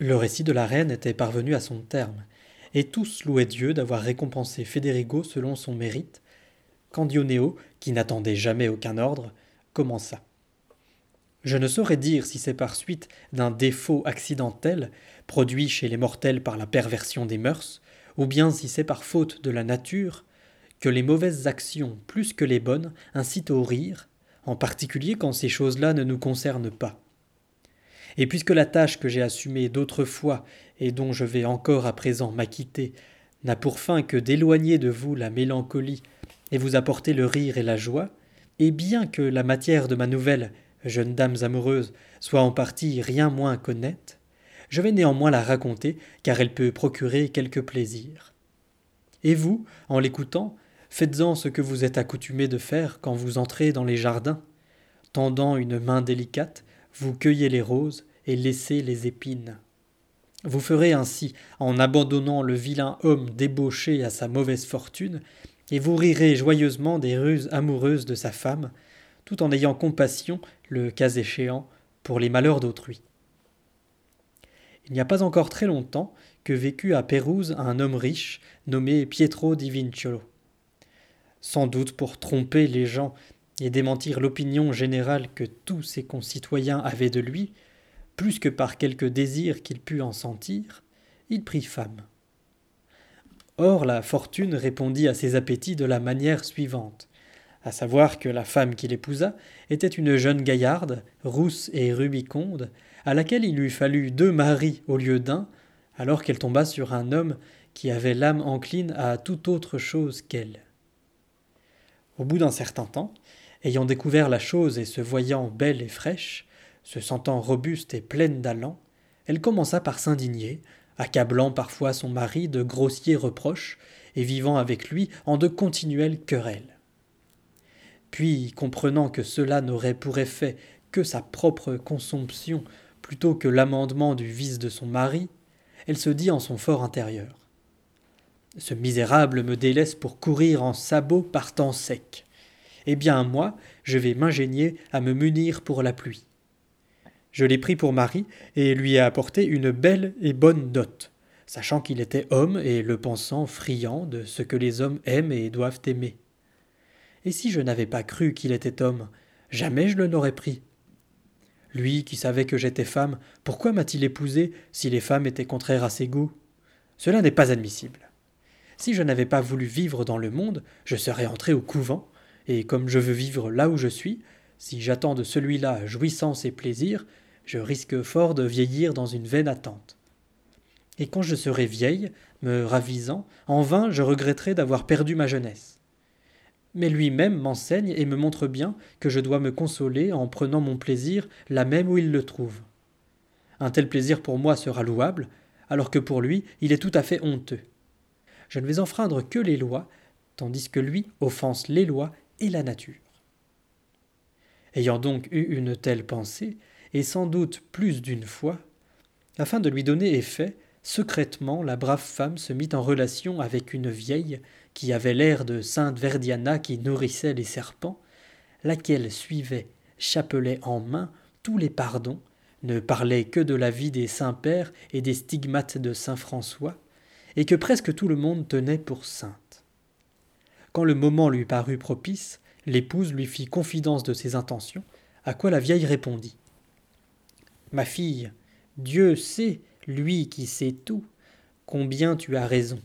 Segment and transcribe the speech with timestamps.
[0.00, 2.24] Le récit de la reine était parvenu à son terme,
[2.74, 6.20] et tous louaient Dieu d'avoir récompensé Federigo selon son mérite,
[6.90, 9.32] quand Dionéo, qui n'attendait jamais aucun ordre,
[9.72, 10.20] commença.
[11.44, 14.90] Je ne saurais dire si c'est par suite d'un défaut accidentel,
[15.28, 17.80] produit chez les mortels par la perversion des mœurs,
[18.16, 20.24] ou bien si c'est par faute de la nature,
[20.80, 24.08] que les mauvaises actions, plus que les bonnes, incitent au rire,
[24.44, 27.03] en particulier quand ces choses-là ne nous concernent pas.
[28.16, 30.44] Et puisque la tâche que j'ai assumée d'autrefois
[30.78, 32.92] et dont je vais encore à présent m'acquitter
[33.42, 36.02] n'a pour fin que d'éloigner de vous la mélancolie
[36.50, 38.10] et vous apporter le rire et la joie,
[38.58, 40.52] et bien que la matière de ma nouvelle,
[40.84, 44.18] jeunes dames amoureuses, soit en partie rien moins qu'honnête,
[44.68, 48.34] je vais néanmoins la raconter car elle peut procurer quelque plaisir.
[49.22, 50.56] Et vous, en l'écoutant,
[50.90, 54.42] faites-en ce que vous êtes accoutumé de faire quand vous entrez dans les jardins.
[55.12, 59.58] Tendant une main délicate, vous cueillez les roses et laissez les épines.
[60.44, 65.20] Vous ferez ainsi en abandonnant le vilain homme débauché à sa mauvaise fortune,
[65.70, 68.70] et vous rirez joyeusement des ruses amoureuses de sa femme,
[69.24, 71.68] tout en ayant compassion, le cas échéant,
[72.02, 73.00] pour les malheurs d'autrui.
[74.86, 76.14] Il n'y a pas encore très longtemps
[76.44, 80.22] que vécut à Pérouse un homme riche nommé Pietro di Vinciolo.
[81.40, 83.14] Sans doute pour tromper les gens
[83.60, 87.52] et démentir l'opinion générale que tous ses concitoyens avaient de lui,
[88.16, 90.82] plus que par quelque désir qu'il pût en sentir,
[91.30, 92.02] il prit femme.
[93.56, 97.08] Or la fortune répondit à ses appétits de la manière suivante,
[97.62, 99.36] à savoir que la femme qu'il épousa
[99.70, 102.70] était une jeune gaillarde, rousse et rubiconde,
[103.04, 105.48] à laquelle il lui fallut deux maris au lieu d'un,
[105.96, 107.36] alors qu'elle tomba sur un homme
[107.72, 110.60] qui avait l'âme encline à toute autre chose qu'elle.
[112.18, 113.14] Au bout d'un certain temps,
[113.64, 116.46] ayant découvert la chose et se voyant belle et fraîche,
[116.82, 118.78] se sentant robuste et pleine d'allant,
[119.26, 120.60] elle commença par s'indigner,
[120.98, 123.78] accablant parfois son mari de grossiers reproches
[124.16, 126.78] et vivant avec lui en de continuelles querelles.
[128.10, 130.56] Puis, comprenant que cela n'aurait pour effet
[130.92, 132.62] que sa propre consomption
[133.02, 135.28] plutôt que l'amendement du vice de son mari,
[135.86, 137.34] elle se dit en son fort intérieur.
[138.56, 142.24] Ce misérable me délaisse pour courir en sabots par temps sec.
[142.86, 146.26] Eh bien, moi, je vais m'ingénier à me munir pour la pluie.
[147.32, 151.10] Je l'ai pris pour mari et lui ai apporté une belle et bonne dot,
[151.46, 155.50] sachant qu'il était homme et le pensant friand de ce que les hommes aiment et
[155.50, 156.16] doivent aimer.
[157.24, 159.08] Et si je n'avais pas cru qu'il était homme,
[159.50, 160.62] jamais je ne l'aurais pris.
[161.72, 165.90] Lui qui savait que j'étais femme, pourquoi m'a-t-il épousé si les femmes étaient contraires à
[165.90, 166.32] ses goûts?
[166.98, 168.10] Cela n'est pas admissible.
[168.76, 172.08] Si je n'avais pas voulu vivre dans le monde, je serais entré au couvent,
[172.46, 174.20] et comme je veux vivre là où je suis,
[174.58, 177.06] si j'attends de celui-là jouissance et plaisir,
[177.44, 179.96] je risque fort de vieillir dans une vaine attente.
[180.98, 182.12] Et quand je serai vieille,
[182.42, 185.74] me ravisant, en vain je regretterai d'avoir perdu ma jeunesse
[186.74, 190.76] mais lui-même m'enseigne et me montre bien que je dois me consoler en prenant mon
[190.76, 192.60] plaisir là même où il le trouve.
[193.60, 195.28] Un tel plaisir pour moi sera louable,
[195.70, 197.60] alors que pour lui il est tout à fait honteux.
[198.48, 199.88] Je ne vais enfreindre que les lois,
[200.36, 202.12] tandis que lui offense les lois
[202.48, 202.94] la nature.
[204.74, 206.58] Ayant donc eu une telle pensée,
[206.92, 208.58] et sans doute plus d'une fois,
[209.38, 213.90] afin de lui donner effet, secrètement la brave femme se mit en relation avec une
[213.90, 214.40] vieille
[214.74, 218.00] qui avait l'air de sainte Verdiana qui nourrissait les serpents,
[218.62, 219.68] laquelle suivait,
[219.98, 221.10] chapelet en main,
[221.42, 222.20] tous les pardons,
[222.62, 226.76] ne parlait que de la vie des saints-pères et des stigmates de saint François,
[227.36, 229.43] et que presque tout le monde tenait pour sainte.
[230.74, 234.84] Quand le moment lui parut propice, l'épouse lui fit confidence de ses intentions,
[235.24, 236.36] à quoi la vieille répondit.
[237.72, 238.30] Ma fille,
[238.76, 241.06] Dieu sait, lui qui sait tout,
[241.64, 242.82] combien tu as raison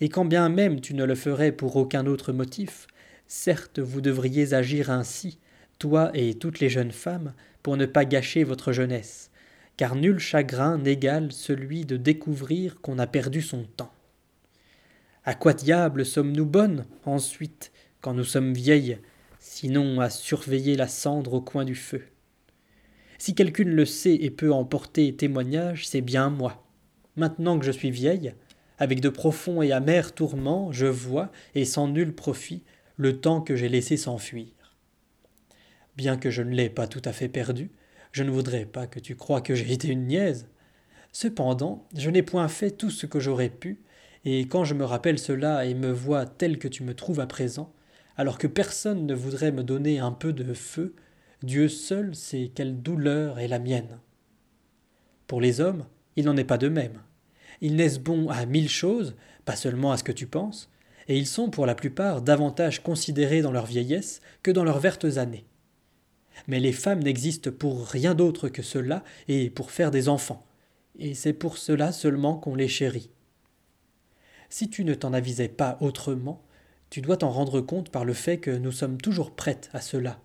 [0.00, 2.86] et quand bien même tu ne le ferais pour aucun autre motif,
[3.26, 5.38] certes vous devriez agir ainsi,
[5.78, 9.30] toi et toutes les jeunes femmes, pour ne pas gâcher votre jeunesse,
[9.76, 13.92] car nul chagrin n'égale celui de découvrir qu'on a perdu son temps.
[15.24, 18.98] À quoi diable sommes-nous bonnes, ensuite, quand nous sommes vieilles,
[19.38, 22.02] sinon à surveiller la cendre au coin du feu?
[23.18, 26.66] Si quelqu'une le sait et peut en porter témoignage, c'est bien moi.
[27.16, 28.32] Maintenant que je suis vieille,
[28.78, 32.64] avec de profonds et amers tourments, je vois, et sans nul profit,
[32.96, 34.48] le temps que j'ai laissé s'enfuir.
[35.98, 37.70] Bien que je ne l'ai pas tout à fait perdu,
[38.12, 40.48] je ne voudrais pas que tu croies que j'ai été une niaise.
[41.12, 43.82] Cependant, je n'ai point fait tout ce que j'aurais pu,
[44.24, 47.26] et quand je me rappelle cela et me vois tel que tu me trouves à
[47.26, 47.72] présent,
[48.16, 50.94] alors que personne ne voudrait me donner un peu de feu,
[51.42, 53.98] Dieu seul sait quelle douleur est la mienne.
[55.26, 55.86] Pour les hommes,
[56.16, 57.00] il n'en est pas de même.
[57.62, 59.14] Ils naissent bons à mille choses,
[59.46, 60.70] pas seulement à ce que tu penses,
[61.08, 65.16] et ils sont pour la plupart davantage considérés dans leur vieillesse que dans leurs vertes
[65.16, 65.46] années.
[66.46, 70.46] Mais les femmes n'existent pour rien d'autre que cela et pour faire des enfants,
[70.98, 73.10] et c'est pour cela seulement qu'on les chérit.
[74.50, 76.42] Si tu ne t'en avisais pas autrement,
[76.90, 80.20] tu dois t'en rendre compte par le fait que nous sommes toujours prêtes à cela,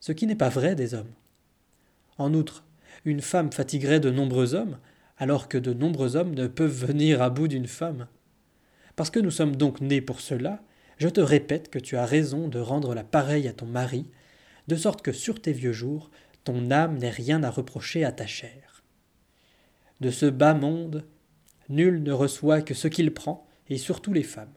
[0.00, 1.12] ce qui n'est pas vrai des hommes.
[2.16, 2.64] En outre,
[3.04, 4.78] une femme fatiguerait de nombreux hommes,
[5.18, 8.06] alors que de nombreux hommes ne peuvent venir à bout d'une femme.
[8.96, 10.62] Parce que nous sommes donc nés pour cela,
[10.96, 14.06] je te répète que tu as raison de rendre la pareille à ton mari,
[14.68, 16.10] de sorte que sur tes vieux jours,
[16.44, 18.82] ton âme n'ait rien à reprocher à ta chair.
[20.00, 21.04] De ce bas monde,
[21.68, 24.52] nul ne reçoit que ce qu'il prend, et surtout les femmes.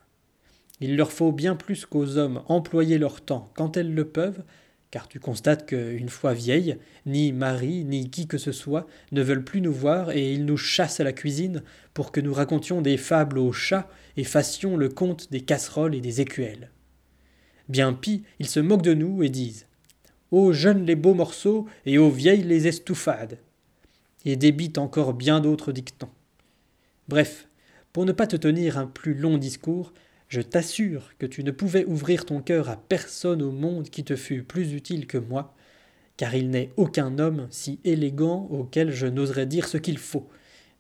[0.82, 4.44] Il leur faut bien plus qu'aux hommes employer leur temps quand elles le peuvent,
[4.92, 9.44] car tu constates qu'une fois vieilles, ni Marie, ni qui que ce soit ne veulent
[9.44, 11.64] plus nous voir et ils nous chassent à la cuisine
[11.94, 16.02] pour que nous racontions des fables aux chats et fassions le conte des casseroles et
[16.02, 16.72] des écuelles.
[17.68, 19.68] Bien pis, ils se moquent de nous et disent
[20.32, 23.38] Aux jeunes les beaux morceaux et aux vieilles les estouffades
[24.26, 26.10] et débitent encore bien d'autres dictons.
[27.08, 27.49] Bref,
[28.00, 29.94] pour ne pas te tenir un plus long discours,
[30.30, 34.16] je t'assure que tu ne pouvais ouvrir ton cœur à personne au monde qui te
[34.16, 35.54] fût plus utile que moi,
[36.16, 40.30] car il n'est aucun homme si élégant auquel je n'oserais dire ce qu'il faut,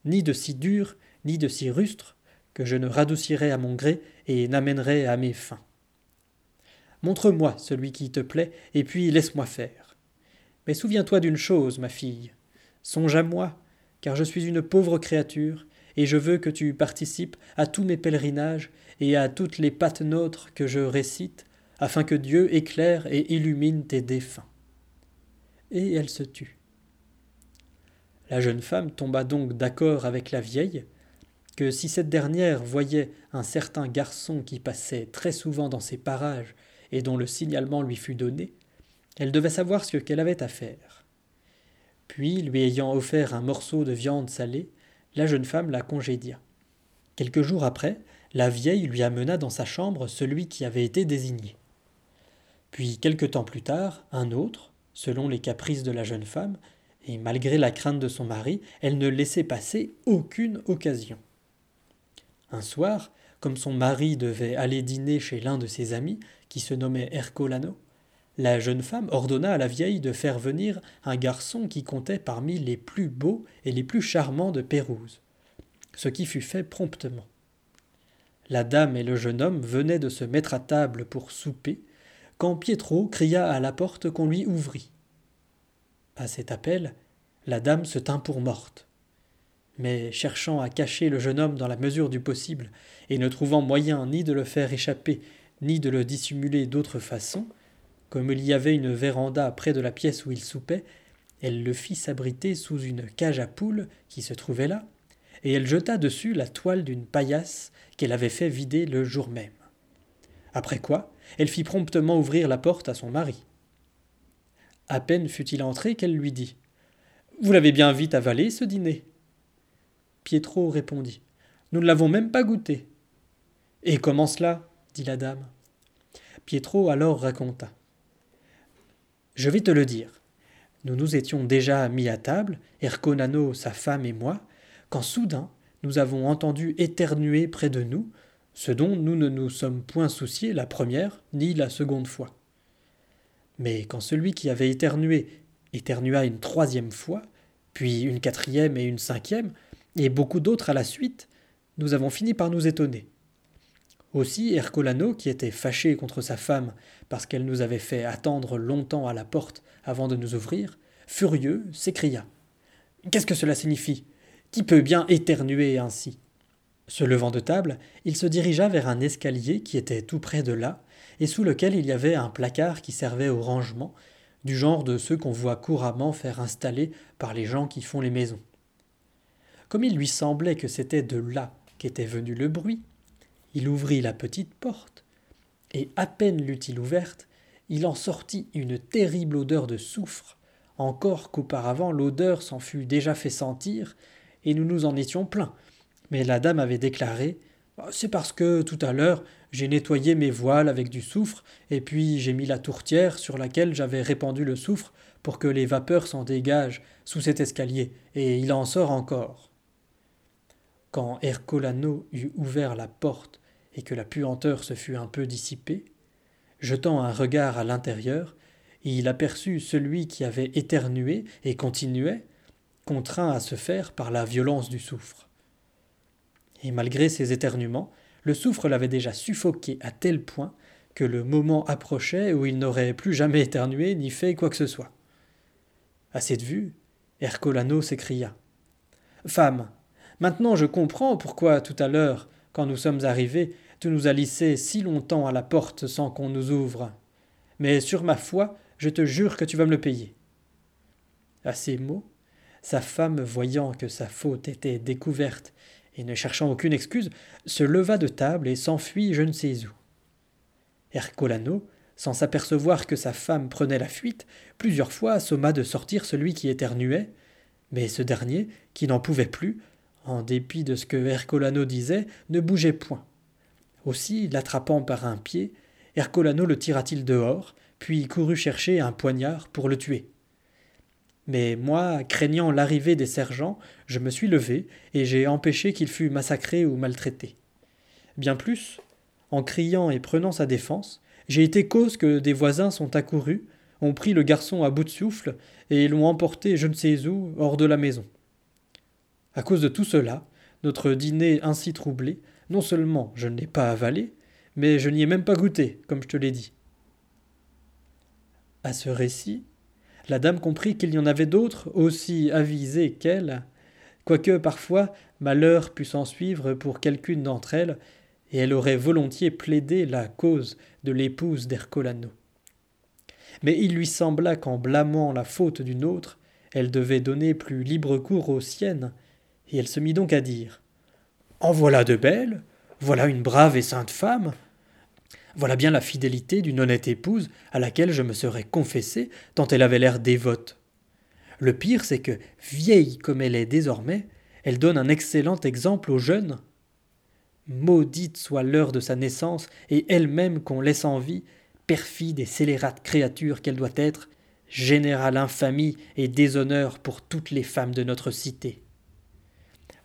[0.05, 0.95] ni de si dur,
[1.25, 2.15] ni de si rustre,
[2.53, 5.59] que je ne radoucirais à mon gré et n'amènerais à mes fins.
[7.03, 9.97] Montre-moi celui qui te plaît, et puis laisse-moi faire.
[10.67, 12.31] Mais souviens-toi d'une chose, ma fille.
[12.81, 13.59] Songe à moi,
[13.99, 15.65] car je suis une pauvre créature,
[15.99, 18.69] et je veux que tu participes à tous mes pèlerinages
[19.01, 21.45] et à toutes les nôtres que je récite,
[21.77, 24.45] afin que Dieu éclaire et illumine tes défunts.
[25.71, 26.57] Et elle se tut.
[28.29, 30.85] La jeune femme tomba donc d'accord avec la vieille,
[31.57, 36.55] que si cette dernière voyait un certain garçon qui passait très souvent dans ces parages
[36.93, 38.53] et dont le signalement lui fut donné,
[39.17, 41.05] elle devait savoir ce qu'elle avait à faire.
[42.07, 44.69] Puis, lui ayant offert un morceau de viande salée,
[45.15, 46.39] la jeune femme la congédia.
[47.15, 47.99] Quelques jours après,
[48.33, 51.55] la vieille lui amena dans sa chambre celui qui avait été désigné.
[52.71, 56.57] Puis, quelque temps plus tard, un autre, selon les caprices de la jeune femme,
[57.07, 61.17] et malgré la crainte de son mari, elle ne laissait passer aucune occasion.
[62.51, 66.19] Un soir, comme son mari devait aller dîner chez l'un de ses amis,
[66.49, 67.77] qui se nommait Ercolano,
[68.39, 72.57] la jeune femme ordonna à la vieille de faire venir un garçon qui comptait parmi
[72.57, 75.19] les plus beaux et les plus charmants de Pérouse,
[75.93, 77.25] ce qui fut fait promptement.
[78.49, 81.81] La dame et le jeune homme venaient de se mettre à table pour souper,
[82.37, 84.89] quand Pietro cria à la porte qu'on lui ouvrit.
[86.15, 86.93] À cet appel,
[87.45, 88.87] la dame se tint pour morte.
[89.77, 92.71] Mais cherchant à cacher le jeune homme dans la mesure du possible,
[93.09, 95.19] et ne trouvant moyen ni de le faire échapper,
[95.61, 97.45] ni de le dissimuler d'autre façon,
[98.09, 100.83] comme il y avait une véranda près de la pièce où il soupait,
[101.41, 104.87] elle le fit s'abriter sous une cage à poules qui se trouvait là,
[105.43, 109.53] et elle jeta dessus la toile d'une paillasse qu'elle avait fait vider le jour même.
[110.53, 113.45] Après quoi, elle fit promptement ouvrir la porte à son mari.
[114.87, 116.55] À peine fut-il entré qu'elle lui dit
[117.41, 119.05] Vous l'avez bien vite avalé, ce dîner
[120.23, 121.21] Pietro répondit
[121.71, 122.87] Nous ne l'avons même pas goûté.
[123.83, 124.67] Et comment cela?
[124.93, 125.45] dit la dame.
[126.45, 127.71] Pietro alors raconta.
[129.39, 130.21] Je vais te le dire.
[130.83, 134.41] Nous nous étions déjà mis à table, Erconano, sa femme et moi,
[134.89, 135.49] quand soudain
[135.81, 138.11] nous avons entendu éternuer près de nous,
[138.53, 142.35] ce dont nous ne nous sommes point souciés la première ni la seconde fois.
[143.59, 145.29] Mais quand celui qui avait éternué
[145.71, 147.21] éternua une troisième fois,
[147.71, 149.53] puis une quatrième et une cinquième,
[149.95, 151.29] et beaucoup d'autres à la suite,
[151.77, 153.07] nous avons fini par nous étonner.
[154.13, 156.73] Aussi Ercolano, qui était fâché contre sa femme
[157.09, 161.65] parce qu'elle nous avait fait attendre longtemps à la porte avant de nous ouvrir, furieux,
[161.73, 162.25] s'écria.
[163.11, 164.05] Qu'est-ce que cela signifie?
[164.51, 166.17] Qui peut bien éternuer ainsi?
[166.87, 170.53] Se levant de table, il se dirigea vers un escalier qui était tout près de
[170.53, 170.83] là,
[171.19, 173.93] et sous lequel il y avait un placard qui servait au rangement,
[174.43, 178.09] du genre de ceux qu'on voit couramment faire installer par les gens qui font les
[178.09, 178.39] maisons.
[179.67, 182.81] Comme il lui semblait que c'était de là qu'était venu le bruit,
[183.53, 185.05] il ouvrit la petite porte,
[185.71, 187.27] et à peine l'eut-il ouverte,
[187.69, 190.37] il en sortit une terrible odeur de soufre,
[190.77, 193.95] encore qu'auparavant l'odeur s'en fût déjà fait sentir,
[194.43, 195.53] et nous nous en étions plaints.
[196.09, 197.37] Mais la dame avait déclaré
[197.77, 201.81] bah, C'est parce que tout à l'heure j'ai nettoyé mes voiles avec du soufre, et
[201.81, 206.07] puis j'ai mis la tourtière sur laquelle j'avais répandu le soufre pour que les vapeurs
[206.07, 209.48] s'en dégagent sous cet escalier, et il en sort encore.
[210.91, 213.39] Quand Ercolano eut ouvert la porte
[213.75, 215.85] et que la puanteur se fut un peu dissipée,
[216.59, 218.35] jetant un regard à l'intérieur,
[218.83, 222.25] il aperçut celui qui avait éternué et continuait,
[222.85, 225.29] contraint à se faire par la violence du soufre.
[226.63, 227.91] Et malgré ses éternuements,
[228.23, 230.53] le soufre l'avait déjà suffoqué à tel point
[230.95, 234.67] que le moment approchait où il n'aurait plus jamais éternué ni fait quoi que ce
[234.67, 234.91] soit.
[236.11, 236.73] À cette vue,
[237.21, 238.35] Ercolano s'écria.
[239.25, 239.69] Femme,
[240.19, 244.57] maintenant je comprends pourquoi tout à l'heure, quand nous sommes arrivés, tu nous as lissés
[244.57, 246.91] si longtemps à la porte sans qu'on nous ouvre.
[247.59, 250.15] Mais sur ma foi, je te jure que tu vas me le payer.
[251.45, 252.05] À ces mots,
[252.61, 255.53] sa femme, voyant que sa faute était découverte
[255.95, 257.09] et ne cherchant aucune excuse,
[257.45, 259.71] se leva de table et s'enfuit je ne sais où.
[260.93, 264.25] Ercolano, sans s'apercevoir que sa femme prenait la fuite,
[264.57, 267.09] plusieurs fois somma de sortir celui qui éternuait,
[267.71, 269.59] mais ce dernier, qui n'en pouvait plus,
[270.09, 273.03] en dépit de ce que Ercolano disait, ne bougeait point.
[273.85, 275.53] Aussi, l'attrapant par un pied,
[275.95, 280.09] Ercolano le tira-t-il dehors, puis courut chercher un poignard pour le tuer.
[281.27, 286.09] Mais moi, craignant l'arrivée des sergents, je me suis levé et j'ai empêché qu'il fût
[286.09, 287.35] massacré ou maltraité.
[288.17, 288.79] Bien plus,
[289.31, 293.45] en criant et prenant sa défense, j'ai été cause que des voisins sont accourus,
[293.81, 295.35] ont pris le garçon à bout de souffle
[295.69, 298.05] et l'ont emporté je ne sais où hors de la maison.
[299.35, 300.25] À cause de tout cela,
[300.63, 302.19] notre dîner ainsi troublé,
[302.49, 304.13] non seulement je ne l'ai pas avalé,
[304.55, 306.51] mais je n'y ai même pas goûté, comme je te l'ai dit.
[308.63, 309.43] À ce récit,
[310.09, 313.43] la dame comprit qu'il y en avait d'autres aussi avisés qu'elle,
[314.05, 317.77] quoique parfois malheur pût s'en suivre pour quelqu'une d'entre elles,
[318.31, 322.09] et elle aurait volontiers plaidé la cause de l'épouse d'Ercolano.
[323.43, 326.17] Mais il lui sembla qu'en blâmant la faute d'une autre,
[326.51, 328.91] elle devait donner plus libre cours aux siennes,
[329.49, 330.61] et elle se mit donc à dire
[331.39, 332.43] En voilà de belles,
[332.79, 334.33] voilà une brave et sainte femme,
[335.35, 339.61] voilà bien la fidélité d'une honnête épouse à laquelle je me serais confessé tant elle
[339.61, 340.57] avait l'air dévote.
[341.39, 342.19] Le pire, c'est que,
[342.51, 344.07] vieille comme elle est désormais,
[344.43, 346.39] elle donne un excellent exemple aux jeunes.
[347.47, 351.23] Maudite soit l'heure de sa naissance, et elle-même qu'on laisse en vie,
[351.67, 354.09] perfide et scélérate créature qu'elle doit être,
[354.49, 358.61] générale infamie et déshonneur pour toutes les femmes de notre cité.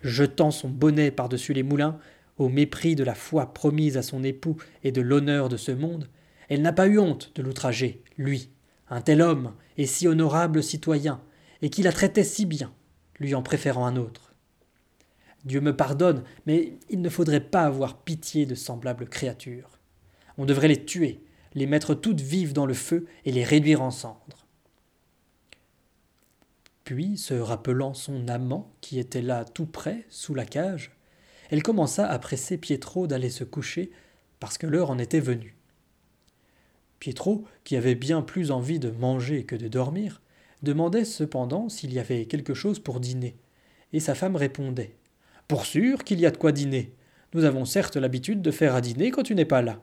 [0.04, 1.98] Jetant son bonnet par-dessus les moulins,
[2.36, 6.10] au mépris de la foi promise à son époux et de l'honneur de ce monde,
[6.50, 8.50] elle n'a pas eu honte de l'outrager, lui,
[8.90, 11.22] un tel homme et si honorable citoyen,
[11.62, 12.72] et qui la traitait si bien,
[13.18, 14.34] lui en préférant un autre.
[15.46, 19.78] Dieu me pardonne, mais il ne faudrait pas avoir pitié de semblables créatures.
[20.36, 21.22] On devrait les tuer,
[21.54, 24.43] les mettre toutes vives dans le feu et les réduire en cendres.
[26.84, 30.92] Puis, se rappelant son amant qui était là tout près, sous la cage,
[31.50, 33.90] elle commença à presser Pietro d'aller se coucher,
[34.38, 35.56] parce que l'heure en était venue.
[36.98, 40.20] Pietro, qui avait bien plus envie de manger que de dormir,
[40.62, 43.36] demandait cependant s'il y avait quelque chose pour dîner,
[43.92, 44.94] et sa femme répondait.
[45.48, 46.94] Pour sûr qu'il y a de quoi dîner.
[47.34, 49.82] Nous avons certes l'habitude de faire à dîner quand tu n'es pas là.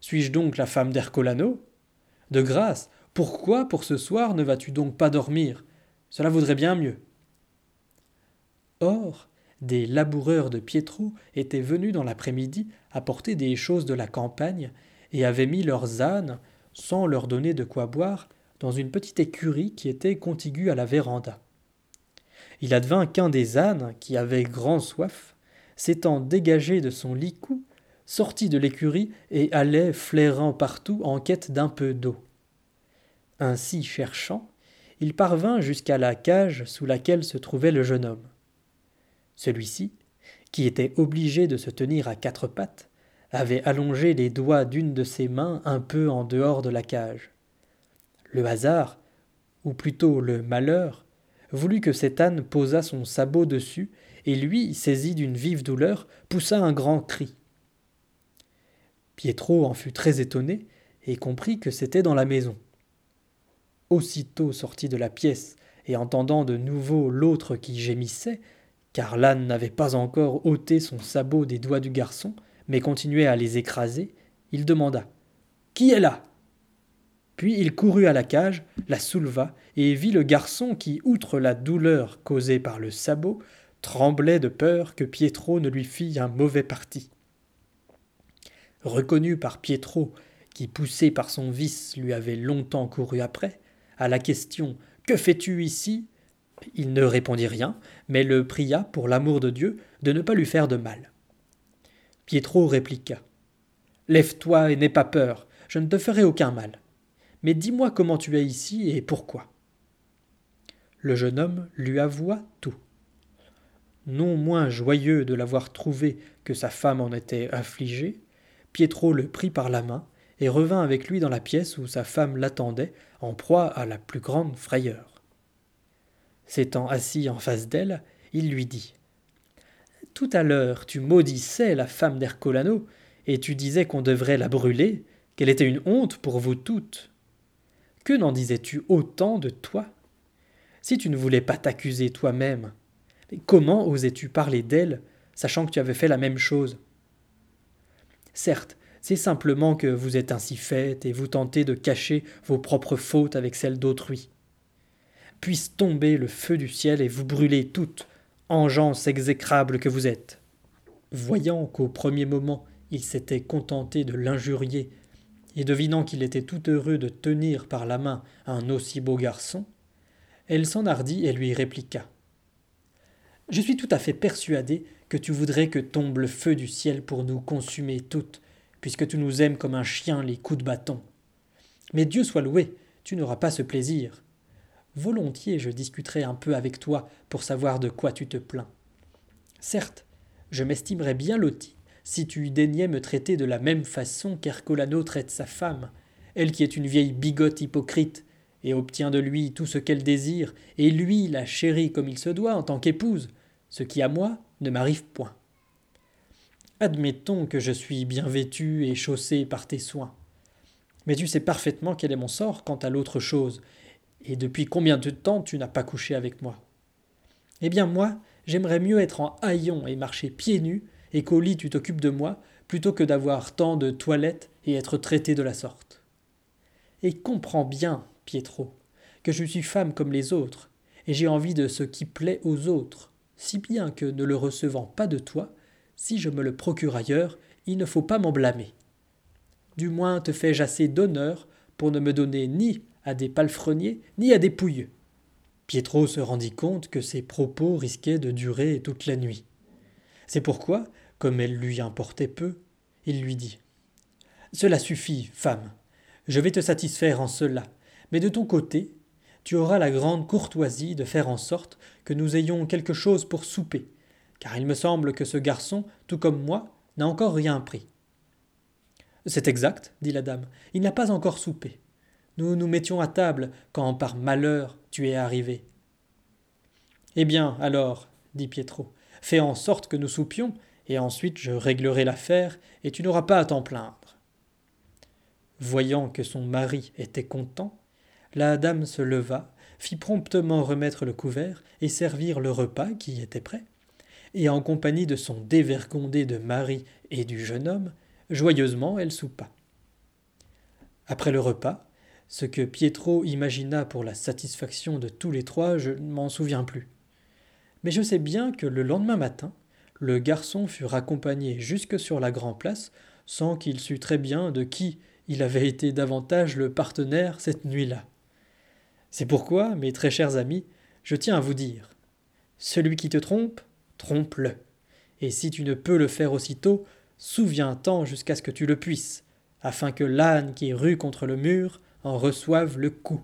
[0.00, 1.64] Suis-je donc la femme d'Ercolano?
[2.30, 5.64] De grâce, pourquoi pour ce soir ne vas-tu donc pas dormir?
[6.12, 6.98] Cela vaudrait bien mieux.
[8.80, 9.30] Or,
[9.62, 14.72] des laboureurs de Pietro étaient venus dans l'après-midi apporter des choses de la campagne
[15.12, 16.38] et avaient mis leurs ânes,
[16.74, 18.28] sans leur donner de quoi boire,
[18.60, 21.40] dans une petite écurie qui était contiguë à la véranda.
[22.60, 25.34] Il advint qu'un des ânes, qui avait grand soif,
[25.76, 27.64] s'étant dégagé de son licou,
[28.04, 32.22] sortit de l'écurie et allait flairant partout en quête d'un peu d'eau.
[33.40, 34.51] Ainsi cherchant,
[35.02, 38.22] il parvint jusqu'à la cage sous laquelle se trouvait le jeune homme.
[39.34, 39.90] Celui-ci,
[40.52, 42.88] qui était obligé de se tenir à quatre pattes,
[43.32, 47.32] avait allongé les doigts d'une de ses mains un peu en dehors de la cage.
[48.30, 49.00] Le hasard,
[49.64, 51.04] ou plutôt le malheur,
[51.50, 53.90] voulut que cet âne posât son sabot dessus,
[54.24, 57.34] et lui, saisi d'une vive douleur, poussa un grand cri.
[59.16, 60.68] Pietro en fut très étonné,
[61.08, 62.56] et comprit que c'était dans la maison.
[63.92, 68.40] Aussitôt sorti de la pièce, et entendant de nouveau l'autre qui gémissait,
[68.94, 72.34] car l'âne n'avait pas encore ôté son sabot des doigts du garçon,
[72.68, 74.14] mais continuait à les écraser,
[74.50, 75.06] il demanda
[75.74, 76.24] Qui est là?
[77.36, 81.54] Puis il courut à la cage, la souleva, et vit le garçon qui, outre la
[81.54, 83.40] douleur causée par le sabot,
[83.82, 87.10] tremblait de peur que Pietro ne lui fît un mauvais parti.
[88.84, 90.14] Reconnu par Pietro,
[90.54, 93.60] qui, poussé par son vice, lui avait longtemps couru après,
[93.98, 96.06] à la question Que fais-tu ici?
[96.74, 97.76] Il ne répondit rien,
[98.08, 101.10] mais le pria, pour l'amour de Dieu, de ne pas lui faire de mal.
[102.26, 103.18] Pietro répliqua.
[104.08, 106.80] Lève-toi et n'aie pas peur, je ne te ferai aucun mal.
[107.42, 109.52] Mais dis-moi comment tu es ici et pourquoi.
[110.98, 112.74] Le jeune homme lui avoua tout.
[114.06, 118.20] Non moins joyeux de l'avoir trouvé que sa femme en était affligée,
[118.72, 120.06] Pietro le prit par la main
[120.42, 123.96] et revint avec lui dans la pièce où sa femme l'attendait, en proie à la
[123.96, 125.22] plus grande frayeur.
[126.46, 128.94] S'étant assis en face d'elle, il lui dit
[130.14, 132.88] Tout à l'heure, tu maudissais la femme d'Ercolano,
[133.28, 135.04] et tu disais qu'on devrait la brûler,
[135.36, 137.12] qu'elle était une honte pour vous toutes.
[138.02, 139.86] Que n'en disais-tu autant de toi?
[140.80, 142.72] Si tu ne voulais pas t'accuser toi-même,
[143.46, 145.02] comment osais-tu parler d'elle,
[145.36, 146.78] sachant que tu avais fait la même chose?
[148.34, 152.96] Certes, c'est simplement que vous êtes ainsi faite et vous tentez de cacher vos propres
[152.96, 154.30] fautes avec celles d'autrui.
[155.40, 158.06] Puisse tomber le feu du ciel et vous brûler toutes,
[158.48, 160.38] engeance exécrable que vous êtes.
[161.10, 164.90] Voyant qu'au premier moment il s'était contenté de l'injurier,
[165.56, 169.64] et devinant qu'il était tout heureux de tenir par la main un aussi beau garçon,
[170.46, 172.08] elle s'enhardit et lui répliqua.
[173.48, 177.02] Je suis tout à fait persuadée que tu voudrais que tombe le feu du ciel
[177.02, 178.40] pour nous consumer toutes,
[178.82, 181.00] puisque tu nous aimes comme un chien les coups de bâton.
[181.94, 184.22] Mais Dieu soit loué, tu n'auras pas ce plaisir.
[184.94, 188.68] Volontiers je discuterai un peu avec toi pour savoir de quoi tu te plains.
[189.60, 190.04] Certes,
[190.50, 195.30] je m'estimerais bien loti si tu daignais me traiter de la même façon qu'Ercolano traite
[195.30, 195.90] sa femme,
[196.34, 198.26] elle qui est une vieille bigote hypocrite,
[198.64, 202.30] et obtient de lui tout ce qu'elle désire, et lui la chérit comme il se
[202.30, 203.28] doit en tant qu'épouse,
[203.70, 205.34] ce qui à moi ne m'arrive point.
[206.82, 210.12] Admettons que je suis bien vêtu et chaussé par tes soins.
[211.06, 213.62] Mais tu sais parfaitement quel est mon sort quant à l'autre chose,
[214.24, 216.60] et depuis combien de temps tu n'as pas couché avec moi?
[217.60, 221.56] Eh bien moi, j'aimerais mieux être en haillons et marcher pieds nus, et qu'au lit
[221.56, 225.54] tu t'occupes de moi, plutôt que d'avoir tant de toilettes et être traité de la
[225.54, 226.02] sorte.
[227.04, 228.74] Et comprends bien, Pietro,
[229.22, 230.68] que je suis femme comme les autres,
[231.06, 234.82] et j'ai envie de ce qui plaît aux autres, si bien que, ne le recevant
[234.96, 235.54] pas de toi,
[236.02, 238.74] si je me le procure ailleurs, il ne faut pas m'en blâmer.
[239.76, 244.32] Du moins te fais-je assez d'honneur pour ne me donner ni à des palefreniers, ni
[244.32, 244.90] à des pouilleux.
[245.68, 249.44] Pietro se rendit compte que ses propos risquaient de durer toute la nuit.
[250.26, 250.82] C'est pourquoi,
[251.20, 252.58] comme elle lui importait peu,
[253.06, 253.60] il lui dit
[254.52, 255.70] Cela suffit, femme.
[256.26, 257.62] Je vais te satisfaire en cela,
[258.10, 258.92] mais de ton côté,
[259.44, 263.44] tu auras la grande courtoisie de faire en sorte que nous ayons quelque chose pour
[263.44, 263.86] souper,
[264.42, 267.86] car il me semble que ce garçon, tout comme moi, n'a encore rien pris.
[269.24, 271.78] C'est exact, dit la dame, il n'a pas encore soupé.
[272.38, 275.64] Nous nous mettions à table quand, par malheur, tu es arrivé.
[277.14, 280.54] Eh bien, alors, dit Pietro, fais en sorte que nous soupions,
[280.88, 284.18] et ensuite je réglerai l'affaire, et tu n'auras pas à t'en plaindre.
[285.60, 287.78] Voyant que son mari était content,
[288.34, 293.40] la dame se leva, fit promptement remettre le couvert et servir le repas qui était
[293.40, 293.62] prêt,
[294.34, 297.92] et en compagnie de son dévergondé de mari et du jeune homme,
[298.30, 299.50] joyeusement elle soupa.
[301.06, 301.88] Après le repas,
[302.28, 306.64] ce que Pietro imagina pour la satisfaction de tous les trois, je ne m'en souviens
[306.64, 306.88] plus.
[307.84, 309.52] Mais je sais bien que le lendemain matin,
[310.00, 312.92] le garçon fut raccompagné jusque sur la grande place,
[313.26, 318.06] sans qu'il sût très bien de qui il avait été davantage le partenaire cette nuit-là.
[319.10, 320.64] C'est pourquoi, mes très chers amis,
[321.02, 321.90] je tiens à vous dire
[322.58, 323.60] celui qui te trompe,
[324.02, 324.56] trompe-le.
[325.20, 326.84] Et si tu ne peux le faire aussitôt,
[327.18, 329.22] souviens-t'en jusqu'à ce que tu le puisses,
[329.60, 333.22] afin que l'âne qui rue contre le mur en reçoive le coup.